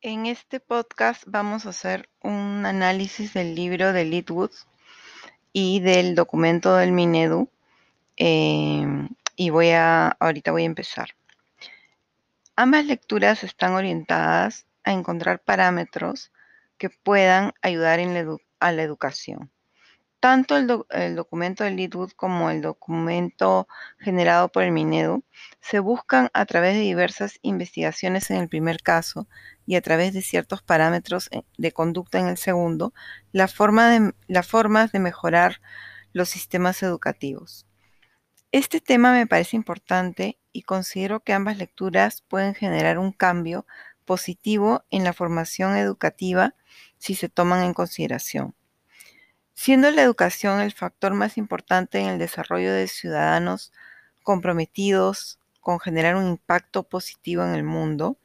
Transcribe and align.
En 0.00 0.26
este 0.26 0.60
podcast 0.60 1.24
vamos 1.26 1.66
a 1.66 1.70
hacer 1.70 2.08
un 2.22 2.66
análisis 2.66 3.34
del 3.34 3.56
libro 3.56 3.92
de 3.92 4.04
Litwood 4.04 4.52
y 5.52 5.80
del 5.80 6.14
documento 6.14 6.76
del 6.76 6.92
Minedu. 6.92 7.50
Em, 8.14 9.08
y 9.34 9.50
voy 9.50 9.70
a, 9.70 10.10
ahorita 10.20 10.52
voy 10.52 10.62
a 10.62 10.66
empezar. 10.66 11.16
Ambas 12.54 12.86
lecturas 12.86 13.42
están 13.42 13.72
orientadas 13.72 14.66
a 14.84 14.92
encontrar 14.92 15.40
parámetros 15.40 16.30
que 16.76 16.90
puedan 16.90 17.52
ayudar 17.60 17.98
en 17.98 18.38
a 18.60 18.70
la 18.70 18.82
educación. 18.84 19.50
Tanto 20.20 20.56
el, 20.56 21.14
documento 21.14 21.62
de 21.62 21.70
Litwood 21.70 22.10
como 22.12 22.50
el 22.50 22.60
documento 22.60 23.68
generado 24.00 24.48
por 24.48 24.64
el 24.64 24.72
Minedu 24.72 25.22
se 25.60 25.78
buscan 25.78 26.28
a 26.32 26.44
través 26.44 26.74
de 26.74 26.80
diversas 26.80 27.38
investigaciones 27.42 28.28
en 28.30 28.38
el 28.38 28.48
primer 28.48 28.82
caso 28.82 29.28
y 29.64 29.76
a 29.76 29.80
través 29.80 30.12
de 30.14 30.22
ciertos 30.22 30.60
parámetros 30.60 31.28
eh, 31.30 31.42
de 31.56 31.70
conducta 31.70 32.18
en 32.18 32.26
el 32.26 32.36
segundo, 32.36 32.92
la 33.30 33.46
forma 33.46 34.12
las 34.26 34.48
formas 34.48 34.90
de 34.90 34.98
mejorar 34.98 35.60
los 36.12 36.28
sistemas 36.28 36.82
educativos. 36.82 37.66
Este 38.50 38.80
tema 38.80 39.12
me 39.12 39.28
parece 39.28 39.56
importante 39.56 40.40
y 40.52 40.62
considero 40.62 41.20
que 41.20 41.32
ambas 41.32 41.58
lecturas 41.58 42.22
pueden 42.22 42.54
generar 42.56 42.98
un 42.98 43.12
cambio 43.12 43.66
positivo 44.04 44.84
en 44.90 45.04
la 45.04 45.12
formación 45.12 45.76
educativa 45.76 46.56
si 46.96 47.14
se 47.14 47.28
toman 47.28 47.62
en 47.62 47.74
consideración. 47.74 48.57
Siendo 49.60 49.90
la 49.90 50.02
educación 50.02 50.60
el 50.60 50.70
factor 50.70 51.14
más 51.14 51.36
importante 51.36 51.98
en 51.98 52.06
el 52.06 52.18
desarrollo 52.20 52.72
de 52.72 52.86
ciudadanos 52.86 53.72
comprometidos 54.22 55.40
con 55.60 55.80
generar 55.80 56.14
un 56.14 56.28
impacto 56.28 56.84
positivo 56.84 57.42
en 57.42 57.54
el 57.54 57.64
mundo, 57.64 58.18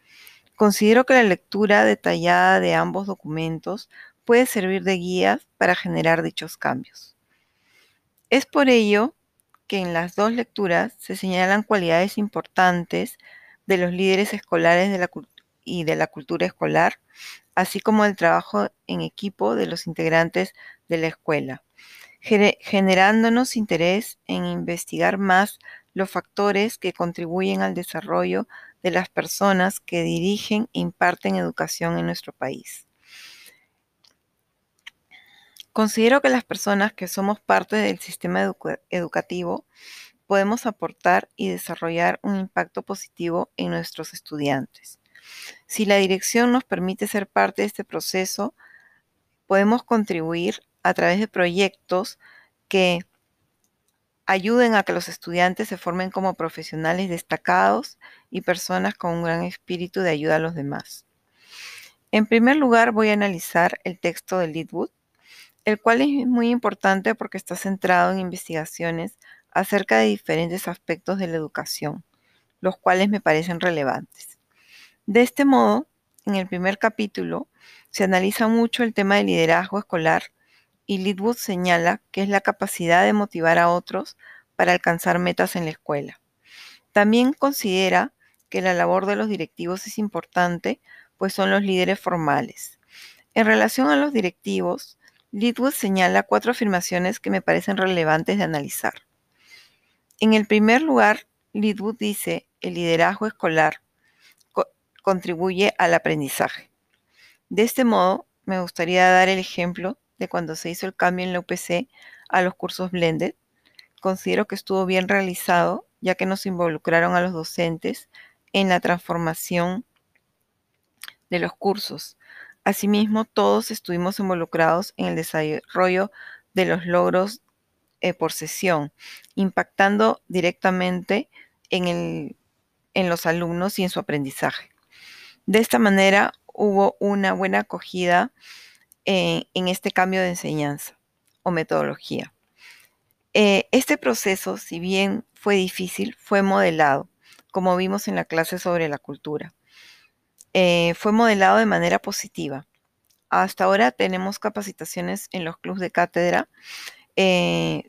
considero 0.56 1.08
que 1.08 1.16
la 1.16 1.24
lectura 1.24 1.86
detallada 1.86 2.60
de 2.60 2.76
ambos 2.76 3.08
documentos 3.08 3.90
puede 4.26 4.46
servir 4.46 4.84
de 4.84 4.94
guía 4.98 5.40
para 5.58 5.74
generar 5.74 6.22
dichos 6.22 6.56
cambios. 6.56 7.16
Es 8.30 8.46
por 8.46 8.70
ello 8.70 9.16
que 9.66 9.80
en 9.80 9.92
las 9.92 10.16
dos 10.16 10.34
lecturas 10.34 10.94
se 11.00 11.16
señalan 11.16 11.64
cualidades 11.64 12.20
importantes 12.20 13.18
de 13.66 13.78
los 13.78 13.92
líderes 13.92 14.36
escolares 14.36 14.92
y 15.64 15.84
de 15.84 15.96
la 15.96 16.08
cultura 16.08 16.46
escolar, 16.46 17.00
así 17.56 17.80
como 17.80 18.06
el 18.06 18.16
trabajo 18.16 18.70
en 18.88 19.02
equipo 19.02 19.56
de 19.56 19.68
los 19.68 19.88
integrantes 19.88 20.54
de 20.88 20.98
la 20.98 21.08
escuela, 21.08 21.64
generándonos 22.20 23.56
interés 23.56 24.20
en 24.28 24.46
investigar 24.46 25.18
más 25.18 25.60
los 25.94 26.10
factores 26.10 26.78
que 26.78 26.94
contribuyen 26.94 27.62
al 27.62 27.74
desarrollo 27.74 28.48
de 28.82 28.92
las 28.92 29.10
personas 29.10 29.80
que 29.80 30.04
dirigen 30.04 30.70
e 30.74 30.80
imparten 30.80 31.36
educación 31.36 31.98
en 31.98 32.06
nuestro 32.06 32.34
país. 32.34 32.88
Considero 35.72 36.22
que 36.22 36.30
las 36.30 36.44
personas 36.44 36.94
que 36.94 37.08
somos 37.08 37.40
parte 37.40 37.76
del 37.76 38.00
sistema 38.00 38.54
educativo 38.90 39.66
podemos 40.28 40.66
aportar 40.66 41.30
y 41.36 41.50
desarrollar 41.50 42.20
un 42.22 42.36
impacto 42.40 42.84
positivo 42.84 43.52
en 43.58 43.72
nuestros 43.72 44.14
estudiantes. 44.14 45.00
Si 45.68 45.86
la 45.86 45.98
dirección 45.98 46.52
nos 46.52 46.64
permite 46.64 47.08
ser 47.08 47.28
parte 47.28 47.62
de 47.62 47.68
este 47.68 47.84
proceso, 47.84 48.56
podemos 49.48 49.84
contribuir 49.84 50.62
a 50.84 50.94
través 50.94 51.20
de 51.20 51.28
proyectos 51.28 52.20
que 52.68 53.02
ayuden 54.26 54.76
a 54.76 54.84
que 54.84 54.94
los 54.94 55.10
estudiantes 55.10 55.68
se 55.70 55.78
formen 55.78 56.12
como 56.12 56.34
profesionales 56.34 57.10
destacados 57.10 57.98
y 58.30 58.42
personas 58.42 58.96
con 58.96 59.12
un 59.12 59.24
gran 59.24 59.44
espíritu 59.44 60.02
de 60.02 60.12
ayuda 60.12 60.38
a 60.38 60.40
los 60.40 60.56
demás. 60.56 61.06
En 62.12 62.26
primer 62.28 62.58
lugar, 62.58 62.92
voy 62.92 63.10
a 63.10 63.14
analizar 63.14 63.80
el 63.84 64.00
texto 64.00 64.38
de 64.38 64.48
Leadwood, 64.48 64.92
el 65.66 65.82
cual 65.82 66.02
es 66.02 66.28
muy 66.28 66.50
importante 66.50 67.16
porque 67.16 67.38
está 67.38 67.56
centrado 67.56 68.12
en 68.12 68.20
investigaciones 68.20 69.18
acerca 69.52 69.98
de 69.98 70.06
diferentes 70.06 70.68
aspectos 70.68 71.20
de 71.20 71.28
la 71.28 71.38
educación, 71.38 72.04
los 72.62 72.78
cuales 72.78 73.10
me 73.10 73.22
parecen 73.22 73.60
relevantes. 73.60 74.33
De 75.06 75.22
este 75.22 75.44
modo, 75.44 75.90
en 76.26 76.36
el 76.36 76.48
primer 76.48 76.78
capítulo 76.78 77.50
se 77.90 78.06
analiza 78.06 78.48
mucho 78.48 78.84
el 78.84 78.94
tema 78.94 79.18
del 79.18 79.26
liderazgo 79.26 79.78
escolar 79.78 80.32
y 80.86 81.00
Litwood 81.00 81.36
señala 81.36 82.02
que 82.12 82.24
es 82.24 82.30
la 82.30 82.40
capacidad 82.40 83.04
de 83.04 83.12
motivar 83.12 83.60
a 83.60 83.70
otros 83.70 84.16
para 84.56 84.72
alcanzar 84.72 85.20
metas 85.20 85.58
en 85.58 85.66
la 85.66 85.72
escuela. 85.72 86.22
También 86.94 87.34
considera 87.34 88.14
que 88.48 88.62
la 88.62 88.74
labor 88.74 89.06
de 89.06 89.18
los 89.18 89.28
directivos 89.28 89.88
es 89.88 89.98
importante, 89.98 90.80
pues 91.18 91.34
son 91.34 91.52
los 91.52 91.64
líderes 91.64 92.00
formales. 92.00 92.80
En 93.34 93.46
relación 93.46 93.90
a 93.90 93.98
los 93.98 94.14
directivos, 94.14 94.98
Litwood 95.32 95.74
señala 95.74 96.24
cuatro 96.24 96.52
afirmaciones 96.52 97.20
que 97.20 97.30
me 97.30 97.42
parecen 97.42 97.76
relevantes 97.76 98.38
de 98.38 98.46
analizar. 98.46 98.94
En 100.22 100.34
el 100.34 100.48
primer 100.48 100.82
lugar, 100.82 101.28
Litwood 101.52 101.98
dice, 101.98 102.48
el 102.62 102.76
liderazgo 102.76 103.28
escolar 103.28 103.83
contribuye 105.04 105.76
al 105.78 105.94
aprendizaje. 105.94 106.72
De 107.50 107.62
este 107.62 107.84
modo, 107.84 108.26
me 108.46 108.60
gustaría 108.60 109.08
dar 109.12 109.30
el 109.30 109.38
ejemplo 109.38 110.00
de 110.18 110.28
cuando 110.28 110.56
se 110.56 110.72
hizo 110.72 110.88
el 110.88 110.96
cambio 110.96 111.26
en 111.26 111.34
la 111.34 111.40
UPC 111.40 111.88
a 112.30 112.42
los 112.42 112.56
cursos 112.56 112.90
blended. 112.90 113.36
Considero 114.02 114.48
que 114.48 114.56
estuvo 114.56 114.88
bien 114.88 115.08
realizado, 115.08 115.88
ya 116.02 116.16
que 116.16 116.26
nos 116.26 116.48
involucraron 116.48 117.16
a 117.16 117.22
los 117.22 117.34
docentes 117.34 118.10
en 118.54 118.70
la 118.70 118.80
transformación 118.80 119.86
de 121.30 121.40
los 121.40 121.54
cursos. 121.54 122.18
Asimismo, 122.64 123.26
todos 123.26 123.72
estuvimos 123.72 124.20
involucrados 124.20 124.94
en 124.98 125.08
el 125.08 125.16
desarrollo 125.16 126.12
de 126.54 126.66
los 126.66 126.86
logros 126.86 127.42
eh, 128.02 128.14
por 128.14 128.32
sesión, 128.32 128.94
impactando 129.36 130.22
directamente 130.28 131.30
en, 131.70 132.38
en 132.94 133.10
los 133.10 133.26
alumnos 133.26 133.80
y 133.80 133.84
en 133.84 133.90
su 133.90 134.00
aprendizaje. 134.00 134.73
De 135.46 135.60
esta 135.60 135.80
manera 135.80 136.34
hubo 136.54 136.96
una 137.00 137.34
buena 137.34 137.60
acogida 137.60 138.32
eh, 139.06 139.46
en 139.54 139.68
este 139.68 139.92
cambio 139.92 140.22
de 140.22 140.30
enseñanza 140.30 140.98
o 141.42 141.52
metodología. 141.52 142.34
Eh, 143.34 143.68
este 143.72 143.98
proceso, 143.98 144.58
si 144.58 144.80
bien 144.80 145.26
fue 145.34 145.56
difícil, 145.56 146.16
fue 146.18 146.42
modelado, 146.44 147.10
como 147.52 147.76
vimos 147.76 148.08
en 148.08 148.16
la 148.16 148.26
clase 148.26 148.60
sobre 148.60 148.88
la 148.88 149.00
cultura. 149.00 149.54
Eh, 150.54 150.94
fue 150.96 151.12
modelado 151.12 151.58
de 151.58 151.66
manera 151.66 152.00
positiva. 152.00 152.68
Hasta 153.30 153.66
ahora 153.66 153.92
tenemos 153.92 154.40
capacitaciones 154.40 155.28
en 155.32 155.44
los 155.44 155.58
clubes 155.58 155.82
de 155.82 155.92
cátedra 155.92 156.50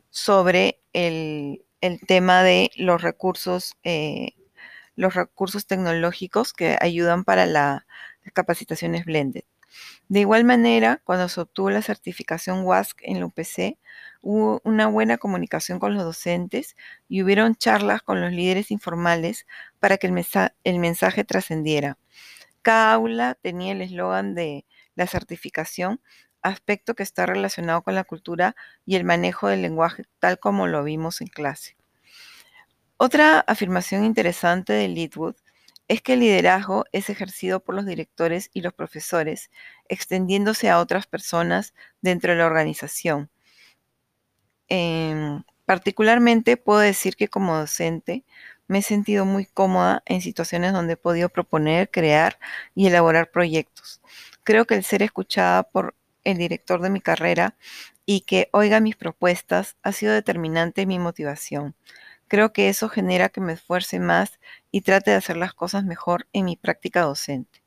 sobre 0.09 0.81
el, 0.93 1.65
el, 1.81 1.99
tema 2.01 2.43
de 2.43 2.71
los 2.75 3.01
recursos 3.01 3.75
los 4.95 5.13
recursos 5.13 5.67
tecnológicos 5.67 6.53
que 6.53 6.77
ayudan 6.79 7.23
para 7.23 7.45
las 7.45 7.83
capacitaciones 8.33 9.05
blended. 9.05 9.43
De 10.07 10.21
igual 10.21 10.43
manera, 10.43 11.01
cuando 11.03 11.27
se 11.29 11.41
obtuvo 11.41 11.69
la 11.69 11.81
certificación 11.81 12.63
WASC 12.65 12.99
en 13.01 13.19
la 13.19 13.25
UPC, 13.25 13.77
hubo 14.21 14.61
una 14.63 14.87
buena 14.87 15.17
comunicación 15.17 15.79
con 15.79 15.93
los 15.93 16.03
docentes 16.03 16.75
y 17.07 17.23
hubieron 17.23 17.55
charlas 17.55 18.01
con 18.01 18.21
los 18.21 18.31
líderes 18.31 18.71
informales 18.71 19.45
para 19.79 19.97
que 19.97 20.07
el, 20.07 20.25
el 20.63 20.79
mensaje 20.79 21.23
trascendiera. 21.23 21.97
Cada 22.61 22.93
aula 22.93 23.37
tenía 23.41 23.73
el 23.73 23.81
eslogan 23.81 24.33
de 24.33 24.65
la 24.95 25.07
certificación, 25.07 26.01
aspecto 26.41 26.95
que 26.95 27.03
está 27.03 27.25
relacionado 27.25 27.81
con 27.81 27.95
la 27.95 28.03
cultura 28.03 28.55
y 28.85 28.95
el 28.95 29.03
manejo 29.03 29.47
del 29.47 29.61
lenguaje 29.61 30.05
tal 30.19 30.39
como 30.39 30.67
lo 30.67 30.83
vimos 30.83 31.21
en 31.21 31.27
clase. 31.27 31.75
Otra 32.97 33.39
afirmación 33.39 34.03
interesante 34.03 34.73
de 34.73 34.89
Leadwood 34.89 35.35
es 35.87 36.01
que 36.01 36.13
el 36.13 36.19
liderazgo 36.19 36.83
es 36.91 37.09
ejercido 37.09 37.61
por 37.61 37.73
los 37.75 37.85
directores 37.85 38.49
y 38.53 38.59
los 38.61 38.73
profesores, 38.73 39.49
extendiéndose 39.87 40.69
a 40.69 40.79
otras 40.79 41.07
personas 41.07 41.73
dentro 42.01 42.33
de 42.33 42.37
la 42.39 42.47
organización. 42.47 43.29
Em, 44.67 45.43
particularmente 45.65 46.57
puedo 46.57 46.79
decir 46.79 47.15
que 47.15 47.27
como 47.27 47.57
docente 47.57 48.23
me 48.67 48.79
he 48.79 48.81
sentido 48.81 49.25
muy 49.25 49.45
cómoda 49.45 50.01
en 50.05 50.21
situaciones 50.21 50.73
donde 50.73 50.93
he 50.93 50.97
podido 50.97 51.29
proponer, 51.29 51.89
crear 51.91 52.39
y 52.73 52.87
elaborar 52.87 53.29
proyectos. 53.31 54.01
Creo 54.43 54.65
que 54.65 54.75
el 54.75 54.83
ser 54.83 55.03
escuchada 55.03 55.63
por 55.63 55.95
el 56.23 56.37
director 56.37 56.81
de 56.81 56.89
mi 56.89 57.01
carrera 57.01 57.55
y 58.07 58.21
que 58.21 58.49
oiga 58.53 58.79
mis 58.79 58.95
propuestas 58.95 59.75
ha 59.83 59.91
sido 59.91 60.13
determinante 60.13 60.81
en 60.81 60.87
mi 60.89 60.99
motivación. 60.99 61.75
Creo 62.27 62.53
que 62.53 62.69
eso 62.69 62.89
genera 62.89 63.29
que 63.29 63.41
me 63.41 63.53
esfuerce 63.53 63.99
más 63.99 64.39
y 64.71 64.81
trate 64.81 65.11
de 65.11 65.17
hacer 65.17 65.37
las 65.37 65.53
cosas 65.53 65.85
mejor 65.85 66.27
en 66.33 66.45
mi 66.45 66.55
práctica 66.55 67.01
docente. 67.01 67.63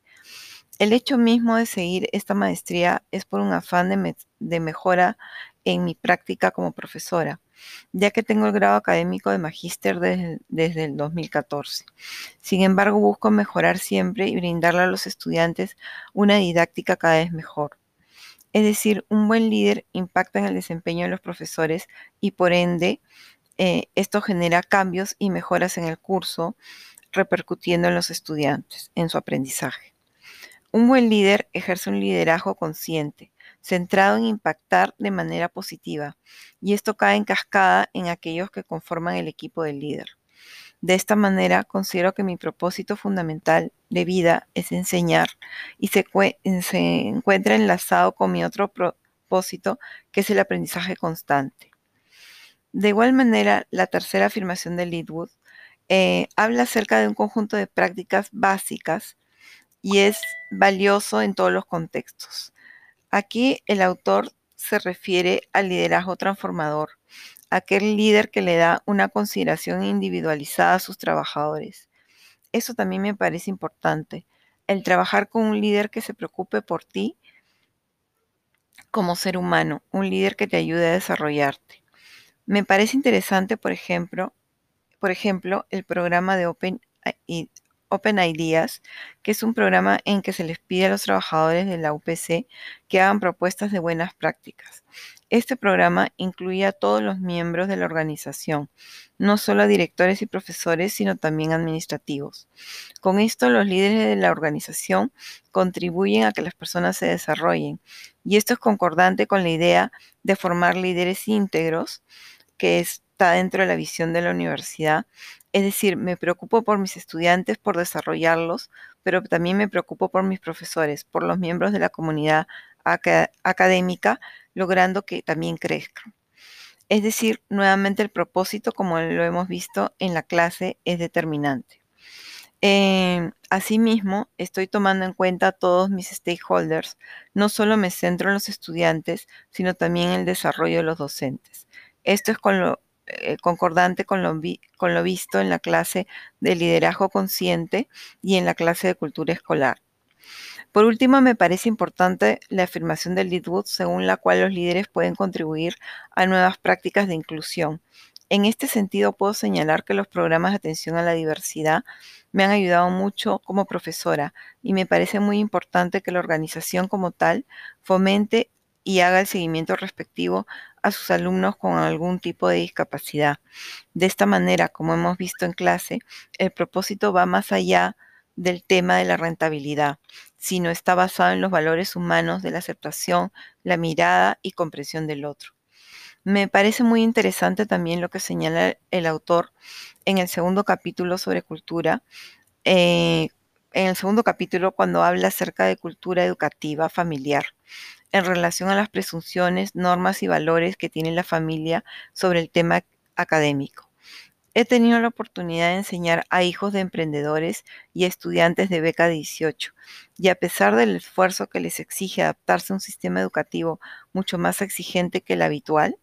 El 0.79 0.93
hecho 0.93 1.17
mismo 1.17 1.57
de 1.57 1.65
seguir 1.65 2.07
esta 2.13 2.33
maestría 2.33 3.03
es 3.11 3.25
por 3.25 3.41
un 3.41 3.51
afán 3.51 4.15
de, 4.39 4.59
mejora 4.61 5.17
en 5.65 5.83
mi 5.83 5.93
práctica 5.93 6.51
como 6.51 6.71
profesora, 6.71 7.41
ya 7.91 8.11
que 8.11 8.23
tengo 8.23 8.45
el 8.47 8.53
grado 8.53 8.77
académico 8.77 9.29
de 9.29 9.39
magíster 9.39 9.99
desde, 9.99 10.39
desde, 10.47 10.85
el 10.85 10.95
2014. 10.95 11.83
Sin 12.39 12.61
embargo, 12.63 12.97
busco 12.99 13.29
mejorar 13.29 13.77
siempre 13.77 14.29
y 14.29 14.37
brindarle 14.37 14.81
a 14.81 14.87
los 14.87 15.05
estudiantes 15.05 15.75
una 16.13 16.37
didáctica 16.37 16.95
cada 16.95 17.15
vez 17.17 17.33
mejor. 17.33 17.77
Es 18.53 18.63
decir, 18.63 19.05
un 19.09 19.27
buen 19.27 19.49
líder 19.49 19.85
impacta 19.91 20.39
en 20.39 20.45
el 20.45 20.55
desempeño 20.55 21.03
de 21.03 21.11
los 21.11 21.19
profesores 21.19 21.87
y 22.21 22.31
por 22.31 22.53
ende 22.53 23.01
eh, 23.61 23.89
esto 23.93 24.21
genera 24.21 24.63
cambios 24.63 25.17
y 25.19 25.29
mejoras 25.29 25.77
en 25.77 25.83
el 25.83 25.99
curso, 25.99 26.55
repercutiendo 27.11 27.89
en 27.89 27.95
los 27.95 28.09
estudiantes, 28.09 28.89
en 28.95 29.09
su 29.09 29.17
aprendizaje. 29.17 29.93
Un 30.71 30.87
buen 30.87 31.09
líder 31.09 31.49
ejerce 31.51 31.89
un 31.89 31.99
liderazgo 31.99 32.55
consciente, 32.55 33.33
centrado 33.59 34.15
en 34.15 34.23
impactar 34.23 34.95
de 34.97 35.11
manera 35.11 35.49
positiva, 35.49 36.15
y 36.61 36.73
esto 36.73 36.95
cae 36.95 37.17
en 37.17 37.25
cascada 37.25 37.89
en 37.93 38.07
aquellos 38.07 38.49
que 38.49 38.63
conforman 38.63 39.15
el 39.15 39.27
equipo 39.27 39.63
del 39.63 39.81
líder. 39.81 40.07
De 40.79 40.93
esta 40.93 41.17
manera, 41.17 41.65
considero 41.65 42.13
que 42.13 42.23
mi 42.23 42.37
propósito 42.37 42.95
fundamental 42.95 43.73
de 43.89 44.05
vida 44.05 44.47
es 44.53 44.71
enseñar 44.71 45.31
y 45.77 45.89
se, 45.89 46.05
encuentra 46.77 47.55
enlazado 47.55 48.13
con 48.15 48.31
mi 48.31 48.45
otro 48.45 48.69
propósito, 48.69 49.79
que 50.13 50.21
es 50.21 50.29
el 50.29 50.39
aprendizaje 50.39 50.95
constante. 50.95 51.71
De 52.71 52.89
igual 52.89 53.13
manera, 53.13 53.67
la 53.71 53.87
tercera 53.87 54.27
afirmación 54.27 54.75
de 54.75 54.85
Leadwood 54.85 55.29
eh, 55.89 56.27
habla 56.35 56.63
acerca 56.63 56.99
de 56.99 57.07
un 57.07 57.15
conjunto 57.15 57.57
de 57.57 57.67
prácticas 57.67 58.29
básicas 58.31 59.17
y 59.81 59.99
es 59.99 60.19
valioso 60.51 61.21
en 61.21 61.33
todos 61.35 61.51
los 61.51 61.65
contextos. 61.65 62.53
Aquí 63.11 63.61
el 63.67 63.81
autor 63.81 64.31
se 64.55 64.79
refiere 64.79 65.43
al 65.53 65.69
liderazgo 65.69 66.15
transformador, 66.15 66.91
aquel 67.49 67.97
líder 67.97 68.29
que 68.31 68.41
le 68.41 68.57
da 68.57 68.83
una 68.85 69.09
consideración 69.09 69.83
individualizada 69.83 70.75
a 70.75 70.79
sus 70.79 70.97
trabajadores. 70.97 71.89
Eso 72.51 72.73
también 72.75 73.01
me 73.03 73.15
parece 73.15 73.49
importante, 73.51 74.27
el 74.67 74.83
trabajar 74.83 75.29
con 75.29 75.43
un 75.43 75.61
líder 75.61 75.89
que 75.89 76.01
se 76.01 76.13
preocupe 76.13 76.61
por 76.61 76.83
ti 76.83 77.17
como 78.91 79.15
ser 79.15 79.37
humano, 79.37 79.81
un 79.91 80.09
líder 80.09 80.35
que 80.35 80.45
te 80.45 80.57
ayude 80.57 80.87
a 80.87 80.93
desarrollarte. 80.93 81.78
Me 82.49 82.63
parece 82.63 82.97
interesante, 82.97 83.57
por 83.57 83.71
ejemplo, 83.71 84.33
por 84.99 85.11
ejemplo, 85.11 85.67
el 85.69 85.83
programa 85.83 86.35
de 86.35 86.47
Open, 86.47 86.81
Open 87.89 88.17
Ideas, 88.17 88.81
que 89.21 89.29
es 89.29 89.43
un 89.43 89.53
programa 89.53 89.99
en 90.03 90.23
que 90.23 90.33
se 90.33 90.43
les 90.43 90.57
pide 90.57 90.87
a 90.87 90.89
los 90.89 91.03
trabajadores 91.03 91.67
de 91.67 91.77
la 91.77 91.93
UPC 91.93 92.47
que 92.87 93.01
hagan 93.01 93.19
propuestas 93.19 93.71
de 93.71 93.77
buenas 93.77 94.15
prácticas. 94.15 94.83
Este 95.29 95.57
programa 95.57 96.11
incluye 96.17 96.65
a 96.65 96.71
todos 96.71 97.03
los 97.03 97.19
miembros 97.19 97.67
de 97.67 97.77
la 97.77 97.85
organización, 97.85 98.67
no 99.19 99.37
solo 99.37 99.61
a 99.61 99.67
directores 99.67 100.23
y 100.23 100.25
profesores, 100.25 100.91
sino 100.91 101.17
también 101.17 101.51
administrativos. 101.51 102.47
Con 102.99 103.19
esto, 103.19 103.51
los 103.51 103.67
líderes 103.67 104.07
de 104.07 104.15
la 104.15 104.31
organización 104.31 105.11
contribuyen 105.51 106.23
a 106.23 106.31
que 106.31 106.41
las 106.41 106.55
personas 106.55 106.97
se 106.97 107.05
desarrollen, 107.05 107.79
y 108.23 108.37
esto 108.37 108.53
es 108.53 108.59
concordante 108.59 109.27
con 109.27 109.43
la 109.43 109.49
idea 109.49 109.91
de 110.23 110.35
formar 110.35 110.75
líderes 110.75 111.27
íntegros, 111.27 112.01
que 112.59 112.79
está 112.79 113.31
dentro 113.33 113.63
de 113.63 113.67
la 113.67 113.75
visión 113.75 114.13
de 114.13 114.21
la 114.21 114.31
universidad, 114.31 115.07
es 115.53 115.63
decir, 115.63 115.97
me 115.97 116.17
preocupo 116.17 116.63
por 116.63 116.77
mis 116.77 116.97
estudiantes, 116.97 117.57
por 117.57 117.77
desarrollarlos, 117.77 118.69
pero 119.03 119.23
también 119.23 119.57
me 119.57 119.67
preocupo 119.67 120.09
por 120.09 120.23
mis 120.23 120.39
profesores, 120.39 121.05
por 121.05 121.23
los 121.23 121.39
miembros 121.39 121.71
de 121.73 121.79
la 121.79 121.89
comunidad 121.89 122.47
académica, 123.43 124.19
logrando 124.53 125.05
que 125.05 125.23
también 125.23 125.57
crezcan. 125.57 126.13
Es 126.89 127.03
decir, 127.03 127.41
nuevamente 127.49 128.03
el 128.03 128.09
propósito, 128.09 128.71
como 128.73 128.99
lo 128.99 129.23
hemos 129.23 129.47
visto 129.47 129.93
en 129.99 130.13
la 130.13 130.23
clase, 130.23 130.77
es 130.85 130.99
determinante. 130.99 131.81
Em, 132.61 133.31
asimismo, 133.49 134.29
estoy 134.37 134.67
tomando 134.67 135.05
en 135.05 135.13
cuenta 135.13 135.47
a 135.47 135.51
todos 135.53 135.89
mis 135.89 136.09
stakeholders. 136.09 136.97
No 137.33 137.47
solo 137.49 137.77
me 137.77 137.89
centro 137.91 138.29
en 138.29 138.33
los 138.35 138.49
estudiantes, 138.49 139.27
sino 139.49 139.75
también 139.75 140.09
en 140.09 140.19
el 140.21 140.25
desarrollo 140.25 140.77
de 140.77 140.83
los 140.83 140.97
docentes. 140.97 141.67
Esto 142.03 142.31
es 142.31 142.37
con 142.37 142.59
lo 142.59 142.81
eh, 143.07 143.37
concordante 143.41 144.05
con 144.05 144.21
lo, 144.21 144.39
con 144.77 144.93
lo 144.93 145.03
visto 145.03 145.39
en 145.39 145.49
la 145.49 145.59
clase 145.59 146.07
de 146.39 146.55
liderazgo 146.55 147.09
consciente 147.09 147.89
y 148.21 148.35
en 148.35 148.45
la 148.45 148.53
clase 148.53 148.87
de 148.87 148.95
cultura 148.95 149.33
escolar. 149.33 149.81
Por 150.71 150.85
último, 150.85 151.21
me 151.21 151.35
parece 151.35 151.69
importante 151.69 152.39
la 152.49 152.63
afirmación 152.63 153.15
del 153.15 153.29
Leadwood, 153.29 153.65
según 153.65 154.05
la 154.05 154.17
cual 154.17 154.41
los 154.41 154.51
líderes 154.53 154.87
pueden 154.87 155.15
contribuir 155.15 155.75
a 156.15 156.27
nuevas 156.27 156.57
prácticas 156.59 157.07
de 157.07 157.15
inclusión. 157.15 157.81
En 158.29 158.45
este 158.45 158.67
sentido, 158.67 159.13
puedo 159.13 159.33
señalar 159.33 159.83
que 159.83 159.95
los 159.95 160.07
programas 160.07 160.51
de 160.51 160.57
atención 160.57 160.95
a 160.95 161.01
la 161.01 161.13
diversidad 161.13 161.83
me 162.31 162.43
han 162.43 162.51
ayudado 162.51 162.91
mucho 162.91 163.39
como 163.39 163.65
profesora 163.65 164.35
y 164.61 164.73
me 164.73 164.85
parece 164.85 165.19
muy 165.19 165.39
importante 165.39 166.01
que 166.01 166.11
la 166.11 166.19
organización 166.19 166.87
como 166.87 167.11
tal 167.11 167.45
fomente 167.81 168.51
y 168.83 168.99
haga 168.99 169.19
el 169.19 169.27
seguimiento 169.27 169.75
respectivo 169.75 170.45
a 170.83 170.91
sus 170.91 171.11
alumnos 171.11 171.55
con 171.57 171.77
algún 171.77 172.19
tipo 172.19 172.47
de 172.47 172.57
discapacidad. 172.57 173.39
De 173.93 174.05
esta 174.05 174.25
manera, 174.25 174.69
como 174.69 174.93
hemos 174.93 175.17
visto 175.17 175.45
en 175.45 175.53
clase, 175.53 175.99
el 176.37 176.51
propósito 176.51 177.13
va 177.13 177.25
más 177.25 177.51
allá 177.51 177.95
del 178.35 178.63
tema 178.63 178.97
de 178.97 179.05
la 179.05 179.17
rentabilidad, 179.17 179.99
sino 180.37 180.69
está 180.69 180.95
basado 180.95 181.33
en 181.33 181.41
los 181.41 181.51
valores 181.51 181.95
humanos 181.95 182.41
de 182.41 182.51
la 182.51 182.59
aceptación, 182.59 183.31
la 183.63 183.77
mirada 183.77 184.39
y 184.41 184.51
comprensión 184.51 185.07
del 185.07 185.25
otro. 185.25 185.51
Me 186.23 186.47
parece 186.47 186.83
muy 186.83 187.03
interesante 187.03 187.65
también 187.65 188.01
lo 188.01 188.09
que 188.09 188.19
señala 188.19 188.77
el 188.91 189.05
autor 189.05 189.51
en 190.05 190.17
el 190.17 190.27
segundo 190.27 190.63
capítulo 190.63 191.17
sobre 191.17 191.43
cultura, 191.43 192.03
eh, 192.65 193.29
en 193.73 193.87
el 193.87 193.95
segundo 193.95 194.23
capítulo 194.23 194.71
cuando 194.73 195.03
habla 195.03 195.27
acerca 195.27 195.65
de 195.65 195.77
cultura 195.77 196.25
educativa 196.25 196.89
familiar 196.89 197.45
en 198.11 198.25
relación 198.25 198.69
a 198.69 198.75
las 198.75 198.89
presunciones, 198.89 199.75
normas 199.75 200.23
y 200.23 200.27
valores 200.27 200.77
que 200.77 200.89
tiene 200.89 201.11
la 201.11 201.23
familia 201.23 201.83
sobre 202.13 202.39
el 202.39 202.49
tema 202.49 202.83
académico. 203.15 203.89
He 204.55 204.65
tenido 204.65 204.99
la 204.99 205.09
oportunidad 205.09 205.69
de 205.69 205.77
enseñar 205.77 206.25
a 206.29 206.43
hijos 206.43 206.73
de 206.73 206.79
emprendedores 206.79 207.65
y 207.93 208.05
estudiantes 208.05 208.69
de 208.69 208.81
beca 208.81 209.07
18, 209.07 209.73
y 210.17 210.29
a 210.29 210.35
pesar 210.35 210.75
del 210.75 210.95
esfuerzo 210.95 211.47
que 211.47 211.59
les 211.59 211.79
exige 211.79 212.23
adaptarse 212.23 212.73
a 212.73 212.75
un 212.75 212.79
sistema 212.79 213.21
educativo 213.21 213.79
mucho 214.11 214.37
más 214.37 214.61
exigente 214.61 215.21
que 215.21 215.33
el 215.33 215.43
habitual, 215.43 215.97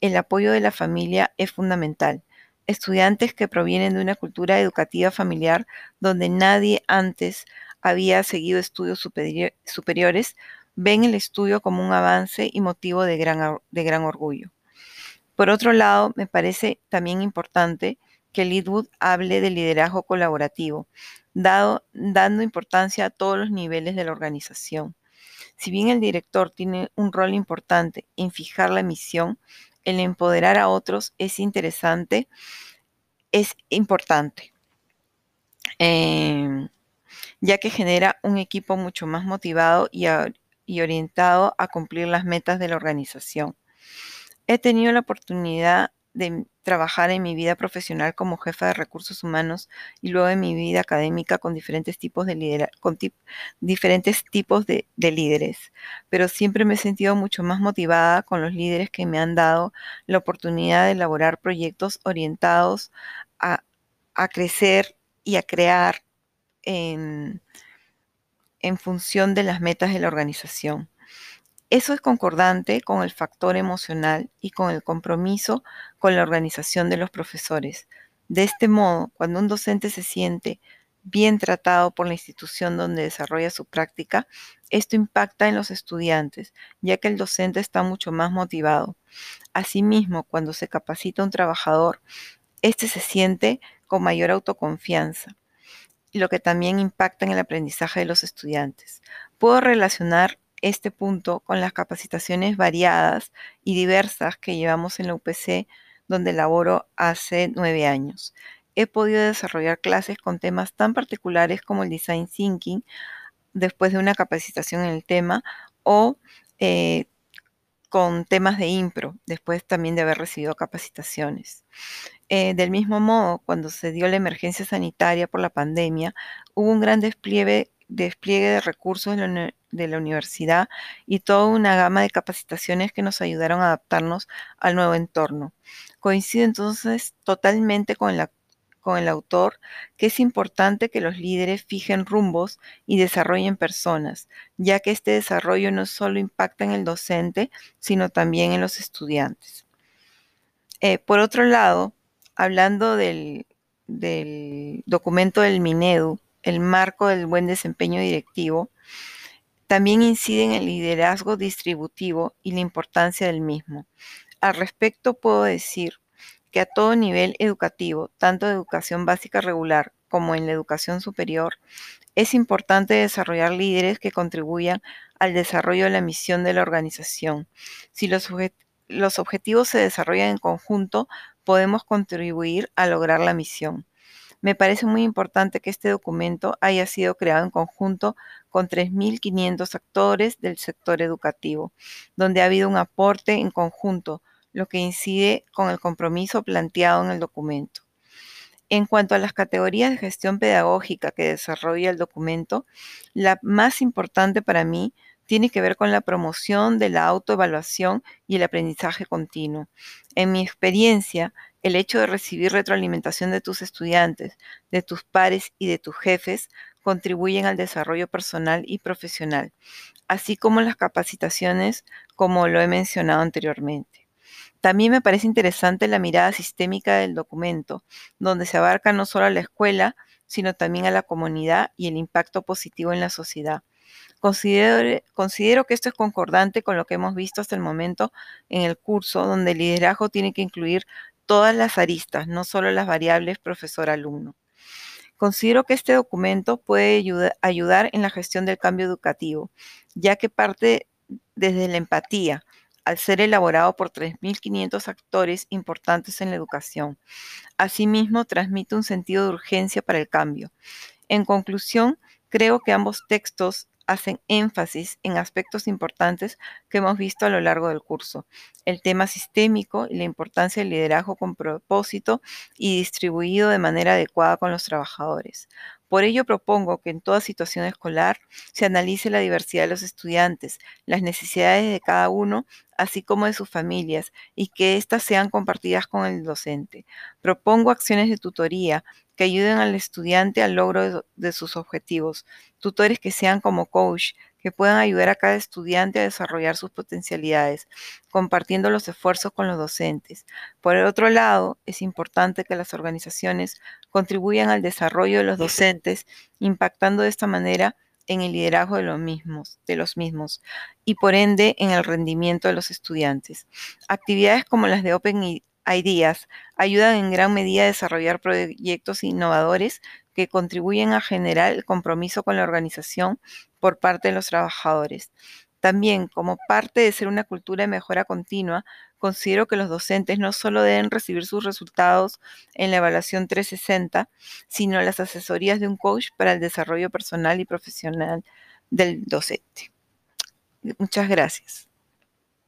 el 0.00 0.16
apoyo 0.16 0.52
de 0.52 0.60
la 0.60 0.72
familia 0.72 1.32
es 1.36 1.52
fundamental. 1.52 2.24
Estudiantes 2.66 3.34
que 3.34 3.46
provienen 3.46 3.94
de 3.94 4.00
una 4.00 4.14
cultura 4.14 4.58
educativa 4.58 5.10
familiar 5.10 5.66
donde 6.00 6.28
nadie 6.28 6.82
antes 6.88 7.44
había 7.82 8.22
seguido 8.22 8.58
estudios 8.58 9.00
superiores 9.64 10.36
ven 10.74 11.04
el 11.04 11.14
estudio 11.14 11.60
como 11.60 11.86
un 11.86 11.92
avance 11.92 12.48
y 12.52 12.60
motivo 12.60 13.04
de 13.04 13.16
gran, 13.16 13.58
de 13.70 13.84
gran 13.84 14.02
orgullo. 14.04 14.50
Por 15.34 15.50
otro 15.50 15.72
lado, 15.72 16.12
me 16.16 16.26
parece 16.26 16.80
también 16.88 17.22
importante 17.22 17.98
que 18.32 18.44
Leadwood 18.44 18.88
hable 19.00 19.40
de 19.40 19.50
liderazgo 19.50 20.02
colaborativo, 20.04 20.88
dado, 21.34 21.84
dando 21.92 22.42
importancia 22.42 23.06
a 23.06 23.10
todos 23.10 23.38
los 23.38 23.50
niveles 23.50 23.96
de 23.96 24.04
la 24.04 24.12
organización. 24.12 24.94
Si 25.56 25.70
bien 25.70 25.88
el 25.88 26.00
director 26.00 26.50
tiene 26.50 26.90
un 26.94 27.12
rol 27.12 27.34
importante 27.34 28.06
en 28.16 28.30
fijar 28.30 28.70
la 28.70 28.82
misión, 28.82 29.38
el 29.84 30.00
empoderar 30.00 30.58
a 30.58 30.68
otros 30.68 31.14
es 31.18 31.38
interesante, 31.38 32.28
es 33.32 33.56
importante. 33.68 34.52
Em, 35.78 36.68
ya 37.40 37.58
que 37.58 37.70
genera 37.70 38.18
un 38.22 38.38
equipo 38.38 38.76
mucho 38.76 39.06
más 39.06 39.24
motivado 39.24 39.88
y, 39.90 40.06
y 40.72 40.80
orientado 40.80 41.54
a 41.58 41.68
cumplir 41.68 42.08
las 42.08 42.24
metas 42.24 42.58
de 42.58 42.66
la 42.66 42.76
organización. 42.76 43.54
He 44.46 44.58
tenido 44.58 44.90
la 44.90 45.00
oportunidad 45.00 45.92
de 46.14 46.46
trabajar 46.62 47.10
en 47.10 47.22
mi 47.22 47.34
vida 47.34 47.56
profesional 47.56 48.14
como 48.14 48.38
jefa 48.38 48.68
de 48.68 48.74
recursos 48.74 49.22
humanos 49.22 49.68
y 50.00 50.08
luego 50.08 50.28
en 50.28 50.40
mi 50.40 50.54
vida 50.54 50.80
académica 50.80 51.36
con 51.36 51.52
diferentes 51.52 51.98
tipos 51.98 52.24
de, 52.26 52.70
con 52.80 52.98
diferentes 53.60 54.24
tipos 54.30 54.64
de, 54.64 54.86
líderes, 54.96 55.72
pero 56.08 56.26
siempre 56.28 56.64
me 56.64 56.74
he 56.74 56.78
sentido 56.78 57.16
mucho 57.16 57.42
más 57.42 57.60
motivada 57.60 58.22
con 58.22 58.40
los 58.40 58.54
líderes 58.54 58.88
que 58.88 59.04
me 59.04 59.18
han 59.18 59.34
dado 59.34 59.74
la 60.06 60.18
oportunidad 60.18 60.86
de 60.86 60.92
elaborar 60.92 61.38
proyectos 61.38 62.00
orientados 62.04 62.92
a, 63.38 63.62
a 64.14 64.28
crecer 64.28 64.96
y 65.22 65.36
a 65.36 65.42
crear 65.42 66.02
en, 66.62 67.42
en 68.62 68.78
función 68.78 69.34
de 69.34 69.42
las 69.42 69.60
metas 69.60 69.92
de 69.92 70.00
la 70.00 70.08
organización. 70.08 70.88
Eso 71.70 71.94
es 71.94 72.00
concordante 72.00 72.80
con 72.82 73.02
el 73.02 73.10
factor 73.10 73.56
emocional 73.56 74.30
y 74.40 74.50
con 74.50 74.70
el 74.70 74.82
compromiso 74.82 75.64
con 75.98 76.14
la 76.14 76.22
organización 76.22 76.90
de 76.90 76.98
los 76.98 77.10
profesores. 77.10 77.88
De 78.28 78.44
este 78.44 78.68
modo, 78.68 79.10
cuando 79.14 79.40
un 79.40 79.48
docente 79.48 79.90
se 79.90 80.02
siente 80.02 80.60
bien 81.02 81.38
tratado 81.38 81.90
por 81.90 82.06
la 82.06 82.12
institución 82.12 82.76
donde 82.76 83.02
desarrolla 83.02 83.50
su 83.50 83.64
práctica, 83.64 84.26
esto 84.70 84.96
impacta 84.96 85.48
en 85.48 85.54
los 85.54 85.70
estudiantes, 85.70 86.54
ya 86.80 86.96
que 86.98 87.08
el 87.08 87.16
docente 87.16 87.60
está 87.60 87.82
mucho 87.82 88.12
más 88.12 88.30
motivado. 88.30 88.96
Asimismo, 89.52 90.24
cuando 90.24 90.52
se 90.52 90.68
capacita 90.68 91.24
un 91.24 91.30
trabajador, 91.30 92.00
éste 92.62 92.88
se 92.88 93.00
siente 93.00 93.60
con 93.86 94.02
mayor 94.02 94.30
autoconfianza, 94.30 95.36
lo 96.18 96.28
que 96.28 96.40
también 96.40 96.78
impacta 96.78 97.24
en 97.24 97.32
el 97.32 97.38
aprendizaje 97.38 98.00
de 98.00 98.06
los 98.06 98.24
estudiantes. 98.24 99.02
Puedo 99.38 99.60
relacionar 99.60 100.38
este 100.62 100.90
punto 100.90 101.40
con 101.40 101.60
las 101.60 101.72
capacitaciones 101.72 102.56
variadas 102.56 103.32
y 103.64 103.74
diversas 103.74 104.36
que 104.36 104.56
llevamos 104.56 105.00
en 105.00 105.08
la 105.08 105.14
UPC, 105.14 105.66
donde 106.08 106.32
laboro 106.32 106.86
hace 106.96 107.50
nueve 107.54 107.86
años. 107.86 108.34
He 108.74 108.86
podido 108.86 109.22
desarrollar 109.22 109.80
clases 109.80 110.18
con 110.18 110.38
temas 110.38 110.72
tan 110.72 110.94
particulares 110.94 111.60
como 111.62 111.82
el 111.82 111.90
design 111.90 112.26
thinking, 112.26 112.84
después 113.52 113.92
de 113.92 113.98
una 113.98 114.14
capacitación 114.14 114.82
en 114.82 114.90
el 114.90 115.04
tema, 115.04 115.42
o 115.82 116.16
eh, 116.58 117.06
con 117.88 118.24
temas 118.24 118.56
de 118.56 118.68
impro, 118.68 119.16
después 119.26 119.64
también 119.66 119.94
de 119.94 120.02
haber 120.02 120.16
recibido 120.16 120.54
capacitaciones. 120.54 121.64
Eh, 122.34 122.54
del 122.54 122.70
mismo 122.70 122.98
modo, 122.98 123.42
cuando 123.44 123.68
se 123.68 123.92
dio 123.92 124.08
la 124.08 124.16
emergencia 124.16 124.64
sanitaria 124.64 125.26
por 125.26 125.40
la 125.40 125.50
pandemia, 125.50 126.14
hubo 126.54 126.70
un 126.70 126.80
gran 126.80 126.98
despliegue, 126.98 127.70
despliegue 127.88 128.48
de 128.48 128.60
recursos 128.62 129.18
de 129.18 129.88
la, 129.88 129.98
universidad 129.98 130.70
y 131.06 131.20
toda 131.20 131.44
una 131.44 131.76
gama 131.76 132.00
de 132.00 132.08
capacitaciones 132.08 132.90
que 132.92 133.02
nos 133.02 133.20
ayudaron 133.20 133.60
a 133.60 133.66
adaptarnos 133.66 134.28
al 134.56 134.76
nuevo 134.76 134.94
entorno. 134.94 135.52
Coincido 136.00 136.46
entonces 136.46 137.14
totalmente 137.24 137.96
con 137.96 138.16
la 138.16 138.30
con 138.80 138.98
el 138.98 139.08
autor 139.08 139.60
que 139.98 140.06
es 140.06 140.18
importante 140.18 140.90
que 140.90 141.02
los 141.02 141.18
líderes 141.18 141.64
fijen 141.64 142.06
rumbos 142.06 142.58
y 142.86 142.98
desarrollen 142.98 143.56
personas, 143.58 144.28
ya 144.56 144.80
que 144.80 144.90
este 144.90 145.10
desarrollo 145.12 145.70
no 145.70 145.84
solo 145.84 146.18
impacta 146.18 146.64
en 146.64 146.72
el 146.72 146.84
docente, 146.84 147.50
sino 147.78 148.08
también 148.08 148.52
en 148.52 148.62
los 148.62 148.80
estudiantes. 148.80 149.66
Eh, 150.80 150.98
por 150.98 151.20
otro 151.20 151.44
lado, 151.44 151.94
hablando 152.36 152.96
del, 152.96 153.46
del 153.86 154.82
documento 154.86 155.40
del 155.40 155.60
Minedu, 155.60 156.18
el 156.42 156.60
marco 156.60 157.06
del 157.06 157.26
buen 157.26 157.46
desempeño 157.46 158.00
directivo, 158.00 158.70
también 159.66 160.02
incide 160.02 160.44
en 160.44 160.52
el 160.52 160.66
liderazgo 160.66 161.36
distributivo 161.36 162.34
y 162.42 162.52
la 162.52 162.60
importancia 162.60 163.26
del 163.26 163.40
mismo. 163.40 163.86
Al 164.40 164.54
respecto 164.54 165.14
puedo 165.14 165.44
decir 165.44 165.94
que 166.50 166.60
a 166.60 166.66
todo 166.66 166.94
nivel 166.94 167.34
educativo, 167.38 168.10
tanto 168.18 168.46
de 168.46 168.52
educación 168.52 169.06
básica 169.06 169.40
regular 169.40 169.92
como 170.08 170.34
en 170.34 170.46
la 170.46 170.52
educación 170.52 171.00
superior, 171.00 171.54
es 172.14 172.34
importante 172.34 172.94
desarrollar 172.94 173.52
líderes 173.52 173.98
que 173.98 174.12
contribuyan 174.12 174.82
al 175.18 175.32
desarrollo 175.32 175.84
de 175.84 175.90
la 175.90 176.02
misión 176.02 176.44
de 176.44 176.52
la 176.52 176.62
organización. 176.62 177.48
Si 177.92 178.08
los, 178.08 178.28
los 178.88 179.18
objetivos 179.18 179.68
se 179.68 179.78
desarrollan 179.78 180.28
en 180.30 180.38
conjunto, 180.38 181.08
podemos 181.44 181.84
contribuir 181.84 182.70
a 182.76 182.86
lograr 182.86 183.20
la 183.20 183.34
misión. 183.34 183.86
Me 184.40 184.56
parece 184.56 184.86
muy 184.86 185.04
importante 185.04 185.60
que 185.60 185.70
este 185.70 185.88
documento 185.88 186.56
haya 186.60 186.84
sido 186.86 187.14
creado 187.14 187.44
en 187.44 187.50
conjunto 187.50 188.16
con 188.48 188.68
3.500 188.68 189.74
actores 189.76 190.40
del 190.40 190.58
sector 190.58 191.00
educativo, 191.00 191.72
donde 192.16 192.42
ha 192.42 192.46
habido 192.46 192.68
un 192.68 192.76
aporte 192.76 193.34
en 193.34 193.52
conjunto 193.52 194.20
lo 194.52 194.66
que 194.66 194.78
incide 194.78 195.44
con 195.52 195.70
el 195.70 195.78
compromiso 195.78 196.42
planteado 196.42 197.04
en 197.04 197.12
el 197.12 197.20
documento. 197.20 197.82
En 198.68 198.86
cuanto 198.86 199.14
a 199.14 199.18
las 199.18 199.32
categorías 199.32 199.90
de 199.90 199.98
gestión 199.98 200.38
pedagógica 200.38 201.10
que 201.10 201.28
desarrolla 201.28 201.90
el 201.90 201.98
documento, 201.98 202.66
la 203.12 203.38
más 203.42 203.80
importante 203.80 204.42
para 204.42 204.64
mí 204.64 204.92
tiene 205.26 205.50
que 205.50 205.60
ver 205.60 205.76
con 205.76 205.92
la 205.92 206.00
promoción 206.00 206.78
de 206.78 206.88
la 206.90 207.06
autoevaluación 207.06 208.02
y 208.26 208.36
el 208.36 208.42
aprendizaje 208.42 209.06
continuo. 209.06 209.68
En 210.14 210.32
mi 210.32 210.42
experiencia, 210.42 211.32
el 211.62 211.76
hecho 211.76 212.00
de 212.00 212.06
recibir 212.06 212.52
retroalimentación 212.52 213.30
de 213.30 213.40
tus 213.40 213.62
estudiantes, 213.62 214.36
de 214.70 214.82
tus 214.82 215.04
pares 215.04 215.52
y 215.58 215.68
de 215.68 215.78
tus 215.78 215.96
jefes 215.96 216.48
contribuyen 216.82 217.46
al 217.46 217.56
desarrollo 217.56 218.08
personal 218.08 218.64
y 218.66 218.78
profesional, 218.78 219.52
así 220.08 220.36
como 220.36 220.60
las 220.60 220.76
capacitaciones, 220.76 221.84
como 222.16 222.48
lo 222.48 222.60
he 222.60 222.66
mencionado 222.66 223.22
anteriormente. 223.22 224.08
También 224.60 224.92
me 224.92 225.00
parece 225.00 225.26
interesante 225.26 225.88
la 225.88 225.98
mirada 225.98 226.32
sistémica 226.32 226.96
del 226.96 227.14
documento, 227.14 227.84
donde 228.18 228.46
se 228.46 228.58
abarca 228.58 228.92
no 228.92 229.06
solo 229.06 229.26
a 229.26 229.30
la 229.30 229.40
escuela, 229.40 229.96
sino 230.26 230.54
también 230.54 230.86
a 230.86 230.90
la 230.90 231.02
comunidad 231.02 231.72
y 231.76 231.88
el 231.88 231.96
impacto 231.96 232.42
positivo 232.42 232.92
en 232.92 233.00
la 233.00 233.10
sociedad. 233.10 233.62
Considero, 234.20 235.64
que 235.64 235.74
esto 235.74 235.88
es 235.88 235.94
concordante 235.94 236.62
con 236.62 236.76
lo 236.76 236.84
que 236.84 236.94
hemos 236.94 237.14
visto 237.14 237.40
hasta 237.40 237.56
el 237.56 237.60
momento 237.60 238.12
en 238.48 238.62
el 238.62 238.78
curso, 238.78 239.26
donde 239.26 239.50
el 239.50 239.58
liderazgo 239.58 240.08
tiene 240.08 240.32
que 240.32 240.42
incluir 240.42 240.86
todas 241.26 241.54
las 241.54 241.78
aristas, 241.78 242.28
no 242.28 242.44
solo 242.44 242.70
las 242.70 242.86
variables 242.86 243.38
profesor-alumno. 243.38 244.36
Considero 245.16 245.64
que 245.64 245.74
este 245.74 245.92
documento 245.92 246.56
puede 246.56 247.04
ayudar 247.42 247.90
en 247.92 248.02
la 248.02 248.10
gestión 248.10 248.44
del 248.44 248.58
cambio 248.58 248.86
educativo, 248.86 249.50
ya 249.94 250.16
que 250.16 250.28
parte 250.28 250.88
desde 251.34 251.68
la 251.68 251.76
empatía, 251.76 252.44
al 252.84 252.98
ser 252.98 253.20
elaborado 253.20 253.76
por 253.76 253.92
3.500 253.92 254.88
actores 254.88 255.46
importantes 255.50 256.20
en 256.20 256.30
la 256.30 256.36
educación. 256.36 256.98
Asimismo, 257.56 258.24
transmite 258.24 258.74
un 258.74 258.82
sentido 258.82 259.24
de 259.24 259.34
urgencia 259.34 259.82
para 259.82 260.00
el 260.00 260.08
cambio. 260.08 260.50
En 261.08 261.24
conclusión, 261.24 261.98
creo 262.28 262.58
que 262.58 262.72
ambos 262.72 263.04
textos 263.06 263.68
hacen 263.92 264.20
énfasis 264.28 264.98
en 265.02 265.16
aspectos 265.16 265.66
importantes 265.68 266.38
que 266.68 266.78
hemos 266.78 266.98
visto 266.98 267.26
a 267.26 267.28
lo 267.28 267.40
largo 267.40 267.68
del 267.68 267.80
curso. 267.80 268.26
El 268.64 268.82
tema 268.82 269.06
sistémico 269.06 269.86
y 269.88 269.96
la 269.96 270.04
importancia 270.04 270.62
del 270.62 270.70
liderazgo 270.70 271.16
con 271.16 271.36
propósito 271.36 272.22
y 272.56 272.78
distribuido 272.78 273.48
de 273.48 273.58
manera 273.58 273.92
adecuada 273.94 274.36
con 274.36 274.50
los 274.50 274.64
trabajadores. 274.64 275.48
Por 275.92 276.04
ello 276.04 276.24
propongo 276.24 276.78
que 276.78 276.88
en 276.88 277.02
toda 277.02 277.20
situación 277.20 277.66
escolar 277.66 278.16
se 278.54 278.64
analice 278.64 279.10
la 279.10 279.18
diversidad 279.18 279.64
de 279.64 279.68
los 279.68 279.82
estudiantes, 279.82 280.58
las 280.86 281.02
necesidades 281.02 281.70
de 281.70 281.80
cada 281.80 282.08
uno, 282.08 282.46
así 282.78 283.02
como 283.02 283.26
de 283.26 283.34
sus 283.34 283.50
familias, 283.50 284.12
y 284.34 284.48
que 284.48 284.78
éstas 284.78 285.02
sean 285.02 285.28
compartidas 285.28 285.86
con 285.86 286.06
el 286.06 286.24
docente. 286.24 286.86
Propongo 287.20 287.70
acciones 287.70 288.08
de 288.08 288.16
tutoría 288.16 288.84
que 289.16 289.24
ayuden 289.24 289.58
al 289.58 289.74
estudiante 289.74 290.42
al 290.42 290.54
logro 290.54 291.04
de, 291.16 291.32
sus 291.32 291.56
objetivos, 291.56 292.26
tutores 292.58 292.98
que 292.98 293.10
sean 293.10 293.40
como 293.40 293.66
coach, 293.66 294.12
que 294.38 294.50
puedan 294.50 294.78
ayudar 294.78 295.08
a 295.08 295.14
cada 295.14 295.34
estudiante 295.36 296.00
a 296.00 296.02
desarrollar 296.02 296.56
sus 296.56 296.70
potencialidades, 296.70 297.68
compartiendo 298.10 298.70
los 298.70 298.88
esfuerzos 298.88 299.32
con 299.32 299.46
los 299.46 299.56
docentes. 299.56 300.26
Por 300.60 300.76
el 300.76 300.86
otro 300.86 301.10
lado, 301.10 301.58
es 301.64 301.80
importante 301.82 302.44
que 302.44 302.56
las 302.56 302.74
organizaciones 302.74 303.60
contribuyan 303.90 304.50
al 304.50 304.62
desarrollo 304.62 305.18
de 305.18 305.24
los 305.24 305.38
docentes, 305.38 306.06
impactando 306.40 307.02
de 307.04 307.08
esta 307.08 307.26
manera 307.26 307.76
en 308.08 308.20
el 308.20 308.32
liderazgo 308.32 308.76
de 308.76 308.82
los 308.82 308.98
mismos, 308.98 309.60
de 309.66 309.76
los 309.76 309.96
mismos 309.96 310.42
y 310.84 310.94
por 310.96 311.14
ende 311.14 311.54
en 311.58 311.70
el 311.70 311.84
rendimiento 311.84 312.48
de 312.48 312.54
los 312.54 312.70
estudiantes. 312.70 313.46
Actividades 313.88 314.44
como 314.44 314.66
las 314.66 314.82
de 314.82 314.94
Open 314.94 315.40
Ideas 315.66 316.28
ayudan 316.56 316.96
en 316.96 317.12
gran 317.12 317.32
medida 317.34 317.62
a 317.64 317.66
desarrollar 317.66 318.20
proyectos 318.20 319.04
innovadores 319.04 319.80
que 320.14 320.28
contribuyen 320.28 320.92
a 320.92 321.00
generar 321.00 321.52
el 321.52 321.64
compromiso 321.64 322.22
con 322.22 322.36
la 322.36 322.42
organización 322.42 323.20
por 323.60 323.78
parte 323.78 324.08
de 324.08 324.14
los 324.14 324.26
trabajadores. 324.26 325.12
También, 325.60 326.08
como 326.08 326.38
parte 326.48 326.80
de 326.80 326.90
ser 326.92 327.06
una 327.06 327.22
cultura 327.24 327.62
de 327.62 327.68
mejora 327.68 328.04
continua, 328.04 328.64
considero 328.98 329.46
que 329.46 329.56
los 329.56 329.68
docentes 329.68 330.18
no 330.18 330.32
solo 330.32 330.62
deben 330.62 330.90
recibir 330.90 331.24
sus 331.26 331.44
resultados 331.44 332.20
en 332.54 332.70
la 332.72 332.78
evaluación 332.78 333.28
360, 333.28 334.08
sino 334.48 334.80
las 334.82 334.98
asesorías 335.00 335.60
de 335.60 335.68
un 335.68 335.76
coach 335.76 336.08
para 336.16 336.32
el 336.32 336.40
desarrollo 336.40 336.90
personal 336.90 337.40
y 337.40 337.44
profesional 337.44 338.24
del 338.70 339.04
docente. 339.04 339.72
Muchas 340.78 341.08
gracias. 341.08 341.71